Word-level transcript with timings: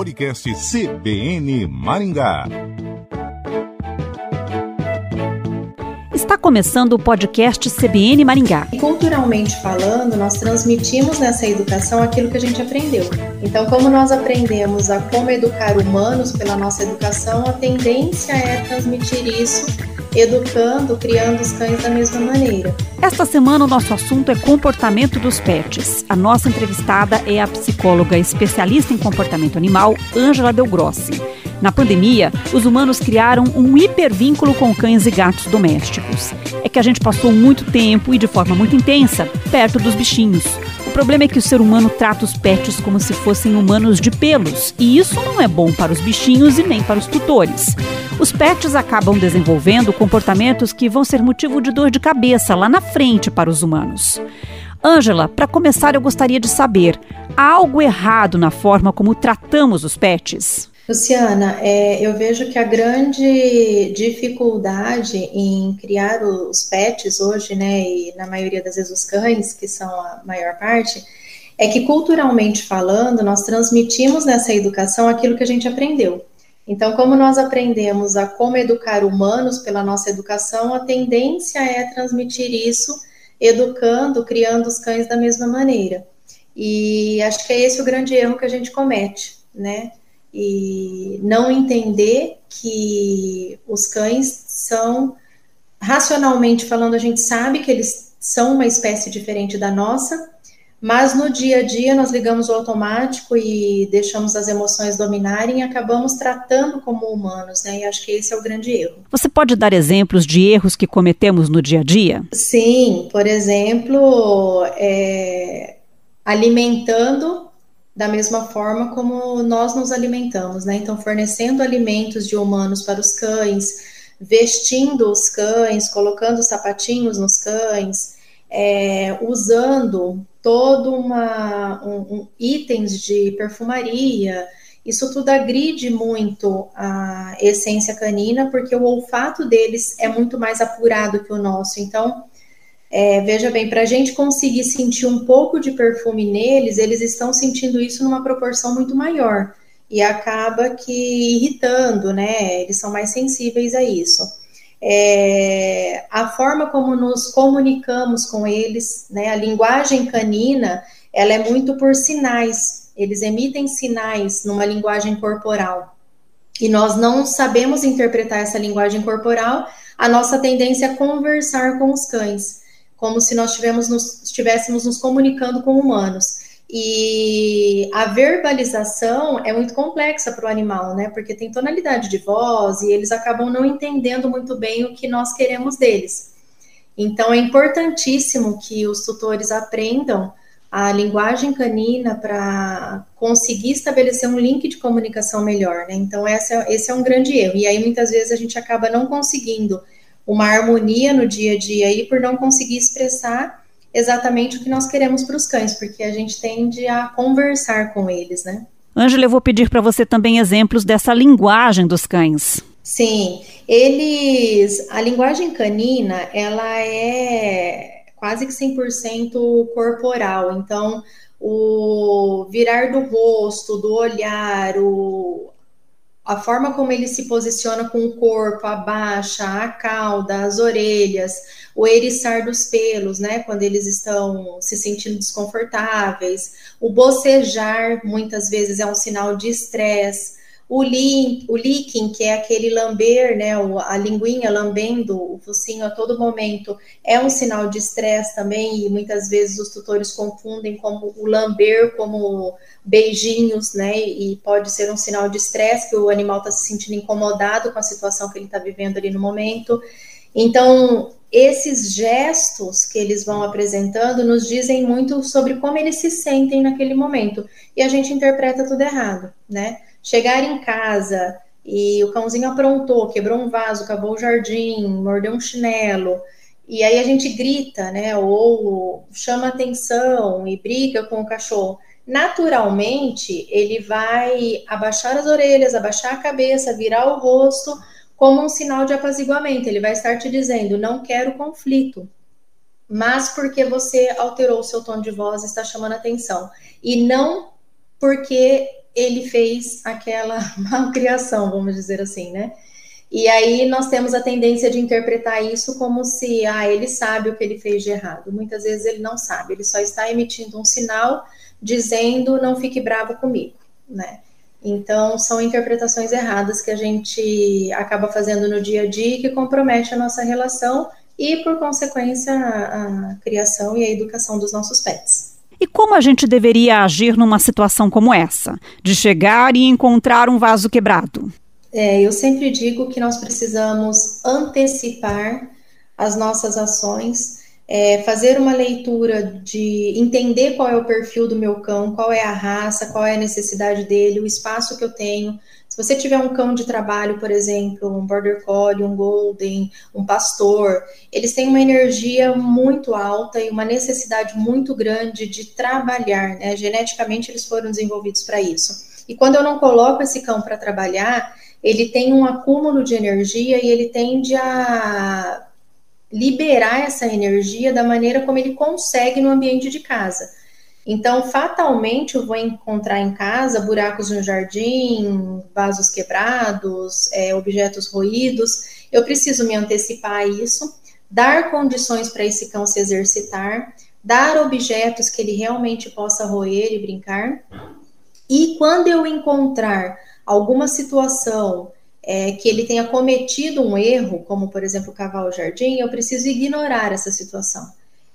podcast 0.00 0.50
CBN 0.54 1.66
Maringá. 1.66 2.46
Está 6.10 6.38
começando 6.38 6.94
o 6.94 6.98
podcast 6.98 7.68
CBN 7.68 8.24
Maringá. 8.24 8.66
Culturalmente 8.80 9.60
falando, 9.60 10.16
nós 10.16 10.38
transmitimos 10.38 11.18
nessa 11.18 11.46
educação 11.46 12.02
aquilo 12.02 12.30
que 12.30 12.38
a 12.38 12.40
gente 12.40 12.62
aprendeu. 12.62 13.04
Então, 13.42 13.66
como 13.66 13.90
nós 13.90 14.10
aprendemos 14.10 14.88
a 14.88 15.00
como 15.02 15.30
educar 15.30 15.76
humanos 15.76 16.32
pela 16.32 16.56
nossa 16.56 16.82
educação, 16.82 17.44
a 17.46 17.52
tendência 17.52 18.32
é 18.32 18.62
transmitir 18.62 19.26
isso 19.26 19.66
educando, 20.14 20.96
criando 20.96 21.40
os 21.40 21.52
cães 21.52 21.82
da 21.82 21.90
mesma 21.90 22.20
maneira. 22.20 22.74
Esta 23.00 23.24
semana 23.24 23.64
o 23.64 23.68
nosso 23.68 23.94
assunto 23.94 24.30
é 24.30 24.34
comportamento 24.34 25.18
dos 25.18 25.40
pets. 25.40 26.04
A 26.08 26.16
nossa 26.16 26.48
entrevistada 26.48 27.22
é 27.26 27.40
a 27.40 27.46
psicóloga 27.46 28.18
especialista 28.18 28.92
em 28.92 28.98
comportamento 28.98 29.56
animal, 29.56 29.94
Ângela 30.16 30.52
Del 30.52 30.66
Grossi. 30.66 31.20
Na 31.60 31.70
pandemia, 31.70 32.32
os 32.52 32.64
humanos 32.64 32.98
criaram 32.98 33.44
um 33.54 33.76
hipervínculo 33.76 34.54
com 34.54 34.74
cães 34.74 35.06
e 35.06 35.10
gatos 35.10 35.46
domésticos. 35.46 36.32
É 36.64 36.68
que 36.68 36.78
a 36.78 36.82
gente 36.82 37.00
passou 37.00 37.30
muito 37.30 37.64
tempo 37.70 38.14
e 38.14 38.18
de 38.18 38.26
forma 38.26 38.54
muito 38.54 38.74
intensa 38.74 39.28
perto 39.50 39.78
dos 39.78 39.94
bichinhos. 39.94 40.44
O 40.86 40.90
problema 40.90 41.24
é 41.24 41.28
que 41.28 41.38
o 41.38 41.42
ser 41.42 41.60
humano 41.60 41.90
trata 41.90 42.24
os 42.24 42.36
pets 42.36 42.80
como 42.80 42.98
se 42.98 43.12
fossem 43.12 43.54
humanos 43.54 44.00
de 44.00 44.10
pelos, 44.10 44.74
e 44.78 44.98
isso 44.98 45.14
não 45.16 45.40
é 45.40 45.46
bom 45.46 45.70
para 45.72 45.92
os 45.92 46.00
bichinhos 46.00 46.58
e 46.58 46.62
nem 46.62 46.82
para 46.82 46.98
os 46.98 47.06
tutores. 47.06 47.76
Os 48.18 48.32
pets 48.32 48.74
acabam 48.74 49.18
desenvolvendo 49.18 49.92
comportamentos 49.92 50.72
que 50.72 50.88
vão 50.88 51.04
ser 51.04 51.22
motivo 51.22 51.60
de 51.60 51.70
dor 51.70 51.90
de 51.90 52.00
cabeça 52.00 52.54
lá 52.54 52.68
na 52.68 52.80
frente 52.80 53.30
para 53.30 53.50
os 53.50 53.62
humanos. 53.62 54.20
Ângela, 54.82 55.28
para 55.28 55.46
começar, 55.46 55.94
eu 55.94 56.00
gostaria 56.00 56.40
de 56.40 56.48
saber: 56.48 56.98
há 57.36 57.52
algo 57.52 57.82
errado 57.82 58.38
na 58.38 58.50
forma 58.50 58.92
como 58.92 59.14
tratamos 59.14 59.84
os 59.84 59.96
pets? 59.96 60.69
Luciana, 60.90 61.56
é, 61.60 62.04
eu 62.04 62.18
vejo 62.18 62.50
que 62.50 62.58
a 62.58 62.64
grande 62.64 63.92
dificuldade 63.92 65.18
em 65.18 65.76
criar 65.80 66.20
os 66.20 66.64
pets 66.64 67.20
hoje, 67.20 67.54
né, 67.54 67.82
e 67.82 68.12
na 68.16 68.26
maioria 68.26 68.60
das 68.60 68.74
vezes 68.74 68.90
os 68.90 69.04
cães, 69.04 69.52
que 69.52 69.68
são 69.68 69.88
a 69.88 70.20
maior 70.26 70.58
parte, 70.58 71.00
é 71.56 71.68
que 71.68 71.86
culturalmente 71.86 72.64
falando, 72.64 73.22
nós 73.22 73.42
transmitimos 73.42 74.24
nessa 74.24 74.52
educação 74.52 75.06
aquilo 75.06 75.36
que 75.36 75.44
a 75.44 75.46
gente 75.46 75.68
aprendeu. 75.68 76.26
Então, 76.66 76.96
como 76.96 77.14
nós 77.14 77.38
aprendemos 77.38 78.16
a 78.16 78.26
como 78.26 78.56
educar 78.56 79.04
humanos 79.04 79.60
pela 79.60 79.84
nossa 79.84 80.10
educação, 80.10 80.74
a 80.74 80.80
tendência 80.80 81.60
é 81.60 81.84
transmitir 81.94 82.52
isso, 82.52 83.00
educando, 83.40 84.24
criando 84.24 84.66
os 84.66 84.80
cães 84.80 85.08
da 85.08 85.16
mesma 85.16 85.46
maneira. 85.46 86.04
E 86.56 87.22
acho 87.22 87.46
que 87.46 87.52
é 87.52 87.60
esse 87.60 87.80
o 87.80 87.84
grande 87.84 88.12
erro 88.12 88.36
que 88.36 88.44
a 88.44 88.48
gente 88.48 88.72
comete, 88.72 89.36
né? 89.54 89.92
E 90.32 91.20
não 91.22 91.50
entender 91.50 92.38
que 92.48 93.58
os 93.66 93.86
cães 93.86 94.44
são, 94.46 95.16
racionalmente 95.80 96.64
falando, 96.66 96.94
a 96.94 96.98
gente 96.98 97.20
sabe 97.20 97.60
que 97.60 97.70
eles 97.70 98.12
são 98.18 98.54
uma 98.54 98.66
espécie 98.66 99.10
diferente 99.10 99.56
da 99.58 99.70
nossa, 99.70 100.30
mas 100.80 101.14
no 101.14 101.30
dia 101.30 101.58
a 101.58 101.62
dia 101.62 101.94
nós 101.94 102.10
ligamos 102.10 102.48
o 102.48 102.54
automático 102.54 103.36
e 103.36 103.86
deixamos 103.90 104.34
as 104.34 104.48
emoções 104.48 104.96
dominarem 104.96 105.58
e 105.58 105.62
acabamos 105.62 106.14
tratando 106.14 106.80
como 106.80 107.06
humanos, 107.06 107.62
né? 107.64 107.80
E 107.80 107.84
acho 107.84 108.04
que 108.04 108.12
esse 108.12 108.32
é 108.32 108.36
o 108.36 108.42
grande 108.42 108.70
erro. 108.70 108.96
Você 109.10 109.28
pode 109.28 109.54
dar 109.56 109.74
exemplos 109.74 110.24
de 110.24 110.40
erros 110.40 110.76
que 110.76 110.86
cometemos 110.86 111.50
no 111.50 111.60
dia 111.60 111.80
a 111.80 111.84
dia? 111.84 112.22
Sim, 112.32 113.08
por 113.12 113.26
exemplo, 113.26 114.64
é, 114.76 115.76
alimentando 116.24 117.49
da 117.94 118.08
mesma 118.08 118.46
forma 118.46 118.94
como 118.94 119.42
nós 119.42 119.74
nos 119.74 119.92
alimentamos, 119.92 120.64
né? 120.64 120.76
Então, 120.76 121.00
fornecendo 121.00 121.62
alimentos 121.62 122.26
de 122.26 122.36
humanos 122.36 122.82
para 122.82 123.00
os 123.00 123.12
cães, 123.12 124.14
vestindo 124.20 125.10
os 125.10 125.28
cães, 125.28 125.88
colocando 125.88 126.42
sapatinhos 126.42 127.18
nos 127.18 127.38
cães, 127.38 128.16
é, 128.50 129.18
usando 129.22 130.26
todo 130.42 130.94
uma 130.94 131.82
um, 131.84 132.14
um, 132.14 132.28
itens 132.38 133.00
de 133.00 133.32
perfumaria. 133.32 134.46
Isso 134.84 135.12
tudo 135.12 135.28
agride 135.28 135.90
muito 135.90 136.68
a 136.74 137.36
essência 137.40 137.94
canina, 137.94 138.50
porque 138.50 138.74
o 138.74 138.82
olfato 138.82 139.46
deles 139.46 139.98
é 139.98 140.08
muito 140.08 140.38
mais 140.38 140.60
apurado 140.60 141.22
que 141.22 141.32
o 141.32 141.38
nosso. 141.38 141.80
Então, 141.80 142.24
é, 142.90 143.20
veja 143.20 143.50
bem, 143.52 143.70
para 143.70 143.82
a 143.82 143.86
gente 143.86 144.12
conseguir 144.12 144.64
sentir 144.64 145.06
um 145.06 145.24
pouco 145.24 145.60
de 145.60 145.70
perfume 145.70 146.24
neles, 146.24 146.76
eles 146.76 147.00
estão 147.00 147.32
sentindo 147.32 147.80
isso 147.80 148.02
numa 148.02 148.22
proporção 148.22 148.74
muito 148.74 148.96
maior 148.96 149.54
e 149.88 150.02
acaba 150.02 150.70
que 150.70 151.36
irritando, 151.36 152.12
né? 152.12 152.62
Eles 152.62 152.80
são 152.80 152.90
mais 152.90 153.12
sensíveis 153.12 153.76
a 153.76 153.82
isso. 153.82 154.24
É, 154.82 156.04
a 156.10 156.28
forma 156.30 156.66
como 156.70 156.96
nos 156.96 157.28
comunicamos 157.28 158.26
com 158.26 158.44
eles, 158.44 159.06
né? 159.08 159.28
A 159.28 159.36
linguagem 159.36 160.06
canina, 160.06 160.82
ela 161.12 161.32
é 161.32 161.38
muito 161.38 161.76
por 161.76 161.94
sinais. 161.94 162.90
Eles 162.96 163.22
emitem 163.22 163.68
sinais 163.68 164.44
numa 164.44 164.64
linguagem 164.64 165.14
corporal. 165.14 165.96
E 166.60 166.68
nós 166.68 166.96
não 166.96 167.24
sabemos 167.24 167.84
interpretar 167.84 168.40
essa 168.40 168.58
linguagem 168.58 169.02
corporal, 169.02 169.66
a 169.96 170.08
nossa 170.08 170.38
tendência 170.40 170.86
é 170.86 170.94
conversar 170.94 171.78
com 171.78 171.92
os 171.92 172.06
cães 172.06 172.60
como 173.00 173.18
se 173.18 173.34
nós 173.34 173.58
nos, 173.88 174.22
estivéssemos 174.22 174.84
nos 174.84 174.98
comunicando 174.98 175.62
com 175.62 175.72
humanos. 175.72 176.50
E 176.68 177.88
a 177.94 178.04
verbalização 178.04 179.44
é 179.44 179.52
muito 179.54 179.72
complexa 179.72 180.30
para 180.32 180.44
o 180.44 180.48
animal, 180.48 180.94
né? 180.94 181.08
Porque 181.08 181.34
tem 181.34 181.50
tonalidade 181.50 182.10
de 182.10 182.18
voz 182.18 182.82
e 182.82 182.92
eles 182.92 183.10
acabam 183.10 183.50
não 183.50 183.64
entendendo 183.64 184.28
muito 184.28 184.54
bem 184.54 184.84
o 184.84 184.94
que 184.94 185.08
nós 185.08 185.32
queremos 185.32 185.78
deles. 185.78 186.34
Então 186.96 187.32
é 187.32 187.38
importantíssimo 187.38 188.60
que 188.60 188.86
os 188.86 189.04
tutores 189.06 189.50
aprendam 189.50 190.32
a 190.70 190.92
linguagem 190.92 191.54
canina 191.54 192.14
para 192.14 193.04
conseguir 193.16 193.72
estabelecer 193.72 194.28
um 194.28 194.38
link 194.38 194.68
de 194.68 194.76
comunicação 194.76 195.42
melhor, 195.42 195.86
né? 195.88 195.94
Então 195.94 196.28
essa, 196.28 196.66
esse 196.68 196.90
é 196.90 196.94
um 196.94 197.02
grande 197.02 197.36
erro. 197.36 197.56
E 197.56 197.66
aí 197.66 197.78
muitas 197.78 198.10
vezes 198.10 198.30
a 198.30 198.36
gente 198.36 198.58
acaba 198.58 198.90
não 198.90 199.06
conseguindo 199.06 199.80
uma 200.26 200.46
harmonia 200.46 201.12
no 201.12 201.26
dia 201.26 201.54
a 201.54 201.58
dia 201.58 201.86
aí 201.86 202.04
por 202.04 202.20
não 202.20 202.36
conseguir 202.36 202.76
expressar 202.76 203.64
exatamente 203.92 204.56
o 204.56 204.62
que 204.62 204.68
nós 204.68 204.86
queremos 204.86 205.24
para 205.24 205.36
os 205.36 205.46
cães, 205.46 205.74
porque 205.74 206.02
a 206.02 206.12
gente 206.12 206.40
tende 206.40 206.86
a 206.86 207.08
conversar 207.08 207.92
com 207.92 208.08
eles, 208.08 208.44
né? 208.44 208.66
Ângela, 208.96 209.24
eu 209.24 209.30
vou 209.30 209.40
pedir 209.40 209.68
para 209.68 209.80
você 209.80 210.04
também 210.04 210.38
exemplos 210.38 210.84
dessa 210.84 211.14
linguagem 211.14 211.86
dos 211.86 212.06
cães. 212.06 212.62
Sim, 212.82 213.42
eles, 213.68 214.88
a 214.90 215.00
linguagem 215.00 215.50
canina, 215.50 216.28
ela 216.32 216.78
é 216.80 218.04
quase 218.16 218.46
que 218.46 218.52
100% 218.52 219.68
corporal. 219.74 220.58
Então, 220.58 221.02
o 221.40 222.46
virar 222.50 222.92
do 222.92 223.00
rosto, 223.00 223.78
do 223.78 223.94
olhar, 223.94 224.76
o, 224.76 225.50
a 226.30 226.40
forma 226.40 226.74
como 226.74 226.92
ele 226.92 227.08
se 227.08 227.24
posiciona 227.24 227.88
com 227.90 228.04
o 228.04 228.12
corpo, 228.14 228.64
a 228.64 228.76
baixa, 228.76 229.42
a 229.42 229.68
cauda, 229.68 230.44
as 230.44 230.60
orelhas, 230.60 231.34
o 231.74 231.88
eriçar 231.88 232.44
dos 232.44 232.66
pelos, 232.66 233.18
né, 233.18 233.40
quando 233.40 233.64
eles 233.64 233.84
estão 233.84 234.58
se 234.60 234.76
sentindo 234.76 235.18
desconfortáveis, 235.18 236.52
o 236.78 236.88
bocejar 236.88 238.06
muitas 238.06 238.48
vezes 238.48 238.78
é 238.78 238.86
um 238.86 238.94
sinal 238.94 239.36
de 239.36 239.48
estresse, 239.48 240.34
o, 240.70 240.84
li, 240.84 241.44
o 241.48 241.56
licking, 241.56 242.10
que 242.10 242.22
é 242.22 242.34
aquele 242.34 242.70
lamber, 242.70 243.36
né, 243.36 243.54
a 243.84 243.96
linguinha 243.96 244.48
lambendo 244.48 245.20
o 245.20 245.40
focinho 245.44 245.84
a 245.84 245.90
todo 245.90 246.16
momento, 246.16 246.78
é 247.02 247.18
um 247.18 247.28
sinal 247.28 247.68
de 247.68 247.78
estresse 247.78 248.36
também, 248.36 248.86
e 248.86 248.88
muitas 248.88 249.28
vezes 249.28 249.58
os 249.58 249.70
tutores 249.70 250.12
confundem 250.12 250.76
como 250.76 251.12
o 251.16 251.26
lamber 251.26 251.96
como 251.96 252.54
beijinhos, 252.84 253.74
né, 253.74 253.98
e 253.98 254.36
pode 254.44 254.70
ser 254.70 254.92
um 254.92 254.96
sinal 254.96 255.28
de 255.28 255.38
estresse, 255.38 255.90
que 255.90 255.96
o 255.96 256.08
animal 256.08 256.38
está 256.38 256.52
se 256.52 256.68
sentindo 256.68 256.94
incomodado 256.94 257.72
com 257.72 257.78
a 257.80 257.82
situação 257.82 258.30
que 258.30 258.38
ele 258.38 258.46
está 258.46 258.60
vivendo 258.60 258.96
ali 258.96 259.10
no 259.10 259.18
momento. 259.18 259.82
Então, 260.32 261.10
esses 261.32 261.92
gestos 261.92 262.84
que 262.84 262.96
eles 262.96 263.24
vão 263.24 263.42
apresentando 263.42 264.22
nos 264.22 264.46
dizem 264.46 264.86
muito 264.86 265.20
sobre 265.24 265.56
como 265.56 265.76
eles 265.76 265.96
se 265.96 266.12
sentem 266.12 266.62
naquele 266.62 266.94
momento, 266.94 267.44
e 267.76 267.82
a 267.82 267.88
gente 267.88 268.12
interpreta 268.12 268.68
tudo 268.68 268.80
errado, 268.80 269.32
né? 269.48 269.80
Chegar 270.02 270.42
em 270.42 270.60
casa 270.60 271.38
e 271.64 272.02
o 272.04 272.12
cãozinho 272.12 272.50
aprontou, 272.50 273.08
quebrou 273.08 273.38
um 273.38 273.50
vaso, 273.50 273.84
acabou 273.84 274.12
o 274.12 274.18
jardim, 274.18 274.86
mordeu 274.86 275.32
um 275.32 275.40
chinelo, 275.40 276.20
e 276.66 276.84
aí 276.84 276.98
a 276.98 277.02
gente 277.02 277.28
grita, 277.30 277.90
né, 277.90 278.16
ou 278.16 279.06
chama 279.12 279.48
atenção 279.48 280.46
e 280.46 280.56
briga 280.56 281.04
com 281.04 281.20
o 281.20 281.26
cachorro. 281.26 281.78
Naturalmente, 282.06 283.46
ele 283.50 283.80
vai 283.80 284.62
abaixar 284.66 285.16
as 285.16 285.26
orelhas, 285.26 285.74
abaixar 285.74 286.14
a 286.14 286.22
cabeça, 286.22 286.76
virar 286.76 287.06
o 287.06 287.18
rosto 287.18 287.76
como 288.16 288.42
um 288.42 288.48
sinal 288.48 288.84
de 288.84 288.92
apaziguamento. 288.92 289.68
Ele 289.68 289.80
vai 289.80 289.92
estar 289.92 290.16
te 290.18 290.30
dizendo: 290.30 290.78
não 290.78 291.02
quero 291.02 291.34
conflito, 291.34 292.08
mas 292.88 293.30
porque 293.30 293.64
você 293.64 294.08
alterou 294.16 294.60
o 294.60 294.64
seu 294.64 294.82
tom 294.82 295.00
de 295.00 295.10
voz, 295.10 295.42
está 295.42 295.64
chamando 295.64 295.92
atenção. 295.92 296.50
E 296.82 297.04
não 297.04 297.50
porque 297.98 298.68
ele 298.94 299.28
fez 299.28 299.80
aquela 299.84 300.38
malcriação, 300.58 301.50
vamos 301.50 301.74
dizer 301.74 302.00
assim, 302.00 302.32
né? 302.32 302.52
E 303.10 303.26
aí 303.28 303.68
nós 303.68 303.88
temos 303.88 304.14
a 304.14 304.20
tendência 304.20 304.70
de 304.70 304.78
interpretar 304.78 305.44
isso 305.44 305.76
como 305.78 306.04
se, 306.04 306.46
ah, 306.46 306.70
ele 306.70 306.86
sabe 306.86 307.28
o 307.28 307.36
que 307.36 307.42
ele 307.42 307.58
fez 307.58 307.82
de 307.82 307.90
errado. 307.90 308.30
Muitas 308.30 308.62
vezes 308.62 308.86
ele 308.86 309.00
não 309.00 309.18
sabe, 309.18 309.54
ele 309.54 309.64
só 309.64 309.80
está 309.80 310.10
emitindo 310.10 310.60
um 310.60 310.64
sinal 310.64 311.24
dizendo 311.60 312.40
não 312.40 312.56
fique 312.56 312.80
bravo 312.80 313.16
comigo, 313.16 313.56
né? 313.88 314.20
Então, 314.62 315.18
são 315.18 315.40
interpretações 315.40 316.12
erradas 316.12 316.60
que 316.60 316.70
a 316.70 316.76
gente 316.76 317.72
acaba 317.72 318.08
fazendo 318.08 318.46
no 318.48 318.60
dia 318.60 318.82
a 318.82 318.86
dia 318.86 319.16
e 319.16 319.20
que 319.22 319.30
compromete 319.30 319.94
a 319.94 319.96
nossa 319.96 320.22
relação 320.22 320.90
e, 321.18 321.38
por 321.38 321.58
consequência, 321.58 322.32
a, 322.34 323.10
a 323.10 323.14
criação 323.16 323.76
e 323.76 323.84
a 323.84 323.90
educação 323.90 324.38
dos 324.38 324.52
nossos 324.52 324.80
pets. 324.80 325.29
E 325.60 325.66
como 325.66 325.94
a 325.94 326.00
gente 326.00 326.26
deveria 326.26 326.82
agir 326.82 327.16
numa 327.16 327.38
situação 327.38 327.90
como 327.90 328.14
essa, 328.14 328.58
de 328.82 328.94
chegar 328.94 329.54
e 329.54 329.64
encontrar 329.64 330.28
um 330.30 330.38
vaso 330.38 330.70
quebrado? 330.70 331.30
É, 331.72 332.00
eu 332.00 332.10
sempre 332.10 332.50
digo 332.50 332.88
que 332.88 332.98
nós 332.98 333.18
precisamos 333.18 334.24
antecipar 334.24 335.50
as 335.96 336.16
nossas 336.16 336.56
ações 336.56 337.40
é, 337.72 338.02
fazer 338.02 338.36
uma 338.36 338.52
leitura 338.52 339.22
de 339.22 339.94
entender 339.96 340.56
qual 340.56 340.68
é 340.68 340.76
o 340.76 340.84
perfil 340.84 341.28
do 341.28 341.36
meu 341.36 341.60
cão, 341.60 341.94
qual 341.94 342.10
é 342.10 342.20
a 342.20 342.32
raça, 342.32 342.86
qual 342.86 343.06
é 343.06 343.14
a 343.14 343.16
necessidade 343.16 343.84
dele, 343.84 344.18
o 344.18 344.26
espaço 344.26 344.76
que 344.76 344.82
eu 344.82 344.90
tenho. 344.92 345.38
Se 345.68 345.76
você 345.76 345.94
tiver 345.94 346.18
um 346.18 346.30
cão 346.30 346.52
de 346.52 346.64
trabalho, 346.64 347.20
por 347.20 347.30
exemplo, 347.30 347.96
um 347.96 348.04
border 348.04 348.44
collie, 348.44 348.82
um 348.82 348.96
golden, 348.96 349.70
um 349.94 350.04
pastor, 350.04 350.82
eles 351.12 351.32
têm 351.32 351.46
uma 351.46 351.60
energia 351.60 352.34
muito 352.34 352.92
alta 352.92 353.38
e 353.40 353.50
uma 353.50 353.64
necessidade 353.64 354.36
muito 354.36 354.74
grande 354.74 355.28
de 355.28 355.44
trabalhar, 355.44 356.40
né? 356.40 356.56
Geneticamente 356.56 357.30
eles 357.30 357.46
foram 357.46 357.70
desenvolvidos 357.70 358.24
para 358.24 358.40
isso. 358.40 359.04
E 359.08 359.14
quando 359.14 359.36
eu 359.36 359.44
não 359.44 359.60
coloco 359.60 360.02
esse 360.02 360.22
cão 360.22 360.42
para 360.42 360.56
trabalhar, 360.56 361.36
ele 361.62 361.88
tem 361.90 362.12
um 362.12 362.24
acúmulo 362.24 362.82
de 362.82 362.96
energia 362.96 363.64
e 363.64 363.68
ele 363.68 363.90
tende 363.90 364.34
a 364.34 365.46
liberar 366.12 366.80
essa 366.80 367.06
energia 367.06 367.72
da 367.72 367.84
maneira 367.84 368.22
como 368.22 368.38
ele 368.38 368.54
consegue 368.54 369.20
no 369.20 369.30
ambiente 369.30 369.70
de 369.70 369.80
casa. 369.80 370.28
Então, 370.84 371.30
fatalmente, 371.30 372.16
eu 372.16 372.26
vou 372.26 372.36
encontrar 372.36 372.98
em 373.00 373.12
casa 373.12 373.60
buracos 373.60 374.10
no 374.10 374.22
jardim, 374.22 375.42
vasos 375.54 375.90
quebrados, 375.90 377.12
é, 377.12 377.34
objetos 377.34 377.86
roídos. 377.88 378.86
Eu 378.90 379.04
preciso 379.04 379.46
me 379.46 379.54
antecipar 379.54 380.12
a 380.12 380.26
isso, 380.26 380.80
dar 381.10 381.50
condições 381.50 382.08
para 382.08 382.24
esse 382.24 382.50
cão 382.50 382.66
se 382.66 382.80
exercitar, 382.80 383.74
dar 384.02 384.38
objetos 384.38 385.10
que 385.10 385.20
ele 385.20 385.32
realmente 385.32 385.90
possa 385.90 386.24
roer 386.24 386.72
e 386.72 386.78
brincar. 386.78 387.44
E 388.28 388.56
quando 388.58 388.88
eu 388.88 389.06
encontrar 389.06 389.98
alguma 390.24 390.66
situação 390.66 391.70
é, 392.02 392.32
que 392.32 392.48
ele 392.48 392.64
tenha 392.64 392.84
cometido 392.84 393.62
um 393.62 393.76
erro, 393.76 394.20
como 394.20 394.48
por 394.48 394.62
exemplo 394.62 394.92
cavar 394.92 395.26
o 395.26 395.32
jardim, 395.32 395.78
eu 395.78 395.88
preciso 395.88 396.26
ignorar 396.28 396.92
essa 396.92 397.10
situação. 397.10 397.70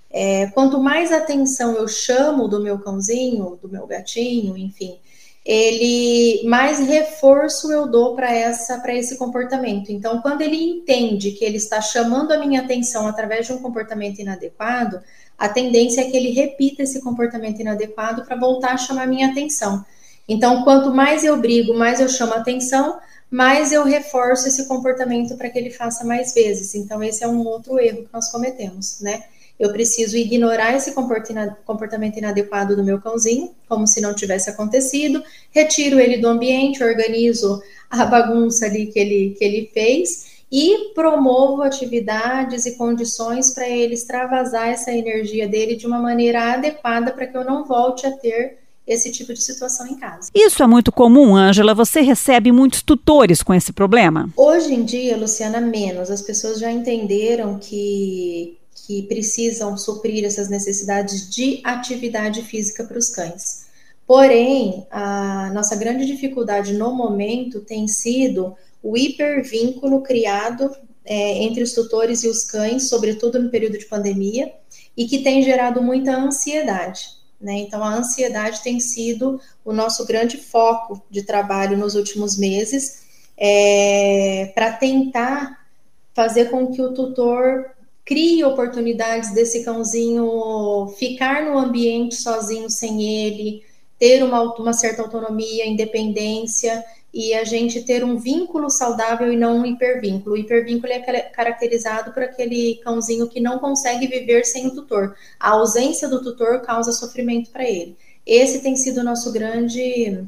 É, 0.10 0.48
quanto 0.48 0.80
mais 0.80 1.12
atenção 1.12 1.76
eu 1.76 1.88
chamo 1.88 2.48
do 2.48 2.62
meu 2.62 2.80
cãozinho, 2.80 3.60
do 3.62 3.70
meu 3.70 3.86
gatinho, 3.86 4.58
enfim, 4.58 4.98
ele 5.46 6.48
mais 6.48 6.80
reforço 6.80 7.72
eu 7.72 7.86
dou 7.86 8.16
para 8.16 8.34
essa 8.34 8.80
para 8.80 8.96
esse 8.96 9.18
comportamento. 9.18 9.92
Então, 9.92 10.22
quando 10.22 10.42
ele 10.42 10.58
entende 10.58 11.32
que 11.32 11.46
ele 11.46 11.58
está 11.58 11.82
chamando 11.82 12.32
a 12.32 12.40
minha 12.40 12.62
atenção 12.62 13.08
através 13.08 13.46
de 13.46 13.54
um 13.54 13.62
comportamento 13.62 14.20
inadequado, 14.20 15.02
a 15.38 15.48
tendência 15.48 16.02
é 16.02 16.06
que 16.06 16.18
ele 16.18 16.32
repita 16.32 16.82
esse 16.82 17.02
comportamento 17.02 17.60
inadequado 17.60 18.26
para 18.26 18.36
voltar 18.36 18.74
a 18.74 18.78
chamar 18.78 19.04
a 19.04 19.08
minha 19.08 19.28
atenção. 19.28 19.86
Então, 20.28 20.64
quanto 20.64 20.92
mais 20.92 21.24
eu 21.24 21.38
brigo, 21.38 21.74
mais 21.76 22.00
eu 22.00 22.10
chamo 22.10 22.34
a 22.34 22.38
atenção, 22.38 22.98
mais 23.36 23.74
eu 23.74 23.84
reforço 23.84 24.48
esse 24.48 24.66
comportamento 24.66 25.36
para 25.36 25.50
que 25.50 25.60
ele 25.60 25.70
faça 25.70 26.06
mais 26.06 26.34
vezes. 26.34 26.74
Então, 26.74 27.04
esse 27.04 27.22
é 27.22 27.28
um 27.28 27.46
outro 27.46 27.78
erro 27.78 28.04
que 28.04 28.14
nós 28.14 28.32
cometemos, 28.32 29.02
né? 29.02 29.26
Eu 29.60 29.74
preciso 29.74 30.16
ignorar 30.16 30.74
esse 30.74 30.94
comportamento 30.94 32.18
inadequado 32.18 32.78
do 32.78 32.84
meu 32.84 33.02
cãozinho, 33.02 33.54
como 33.68 33.86
se 33.86 34.00
não 34.00 34.16
tivesse 34.16 34.50
acontecido, 34.50 35.22
retiro 35.52 36.00
ele 36.00 36.18
do 36.18 36.30
ambiente, 36.30 36.82
organizo 36.82 37.62
a 37.90 38.06
bagunça 38.06 38.68
ali 38.68 38.88
que 38.88 39.00
ele, 39.00 39.36
que 39.38 39.44
ele 39.44 39.70
fez 39.74 40.46
e 40.50 40.94
promovo 40.94 41.62
atividades 41.62 42.66
e 42.66 42.78
condições 42.78 43.54
para 43.54 43.68
ele 43.68 43.96
extravasar 43.96 44.70
essa 44.70 44.94
energia 44.94 45.46
dele 45.46 45.76
de 45.76 45.86
uma 45.86 46.00
maneira 46.00 46.54
adequada 46.54 47.12
para 47.12 47.28
que 47.28 47.36
eu 47.36 47.44
não 47.44 47.66
volte 47.66 48.08
a 48.08 48.12
ter 48.12 48.64
esse 48.88 49.12
tipo 49.12 49.34
de 49.34 49.42
situação 49.42 49.88
em 49.88 49.96
casa. 49.96 50.30
Isso 50.34 50.62
é 50.62 50.68
muito 50.68 50.92
comum, 50.92 51.36
Ângela. 51.36 51.74
Você 51.74 52.02
recebe 52.02 52.52
muitos 52.52 52.82
tutores 52.82 53.42
com 53.42 53.54
esse 53.54 53.74
problema? 53.74 54.30
Hoje 54.36 54.74
em 54.74 54.84
dia, 54.84 55.18
Luciana, 55.18 55.60
menos. 55.60 56.12
As 56.12 56.22
pessoas 56.22 56.60
já 56.60 56.72
entenderam 56.72 57.58
que, 57.58 58.58
que 58.86 59.04
precisam 59.04 59.76
suprir 59.78 60.24
essas 60.24 60.50
necessidades 60.50 61.30
de 61.30 61.62
atividade 61.64 62.44
física 62.44 62.84
para 62.84 62.98
os 62.98 63.10
cães. 63.10 63.66
Porém, 64.06 64.86
a 64.92 65.52
nossa 65.52 65.76
grande 65.76 66.06
dificuldade 66.06 66.74
no 66.74 66.94
momento 66.94 67.62
tem 67.62 67.88
sido 67.88 68.56
o 68.84 68.96
hipervínculo 68.96 70.02
criado 70.02 70.70
é, 71.04 71.44
entre 71.44 71.64
os 71.64 71.74
tutores 71.74 72.24
e 72.24 72.28
os 72.28 72.44
cães, 72.44 72.88
sobretudo 72.88 73.40
no 73.40 73.50
período 73.50 73.80
de 73.80 73.86
pandemia, 73.86 74.52
e 74.96 75.08
que 75.08 75.24
tem 75.24 75.42
gerado 75.42 75.82
muita 75.82 76.16
ansiedade. 76.16 77.16
Né? 77.40 77.54
Então, 77.60 77.84
a 77.84 77.94
ansiedade 77.94 78.64
tem 78.64 78.80
sido 78.80 79.40
o 79.64 79.74
nosso 79.74 80.06
grande 80.06 80.38
foco 80.38 81.02
de 81.10 81.24
trabalho 81.24 81.78
nos 81.78 81.96
últimos 81.96 82.38
meses, 82.38 83.04
é, 83.38 84.52
para 84.56 84.72
tentar 84.72 85.66
fazer 86.14 86.50
com 86.50 86.72
que 86.72 86.82
o 86.82 86.94
tutor 86.94 87.66
crie 88.06 88.44
oportunidades 88.44 89.34
desse 89.34 89.64
cãozinho 89.64 90.94
ficar 90.98 91.44
no 91.44 91.58
ambiente 91.58 92.16
sozinho 92.16 92.70
sem 92.70 93.04
ele, 93.04 93.64
ter 94.00 94.24
uma, 94.24 94.42
uma 94.56 94.74
certa 94.74 95.02
autonomia, 95.02 95.68
independência 95.68 96.84
e 97.15 97.33
a 97.33 97.45
gente 97.45 97.81
ter 97.81 98.03
um 98.03 98.17
vínculo 98.17 98.69
saudável 98.69 99.31
e 99.31 99.38
não 99.38 99.59
um 99.59 99.65
hipervínculo. 99.65 100.35
O 100.35 100.38
hipervínculo 100.38 100.91
é 100.91 101.00
caracterizado 101.00 102.12
por 102.12 102.21
aquele 102.21 102.75
cãozinho 102.83 103.29
que 103.29 103.39
não 103.39 103.57
consegue 103.57 104.06
viver 104.06 104.44
sem 104.44 104.67
o 104.67 104.75
tutor. 104.75 105.15
A 105.39 105.51
ausência 105.51 106.09
do 106.09 106.21
tutor 106.21 106.59
causa 106.59 106.91
sofrimento 106.91 107.51
para 107.51 107.63
ele. 107.63 107.95
Esse 108.25 108.62
tem 108.62 108.75
sido 108.75 109.00
o 109.00 109.03
nosso 109.03 109.31
grande, 109.31 110.25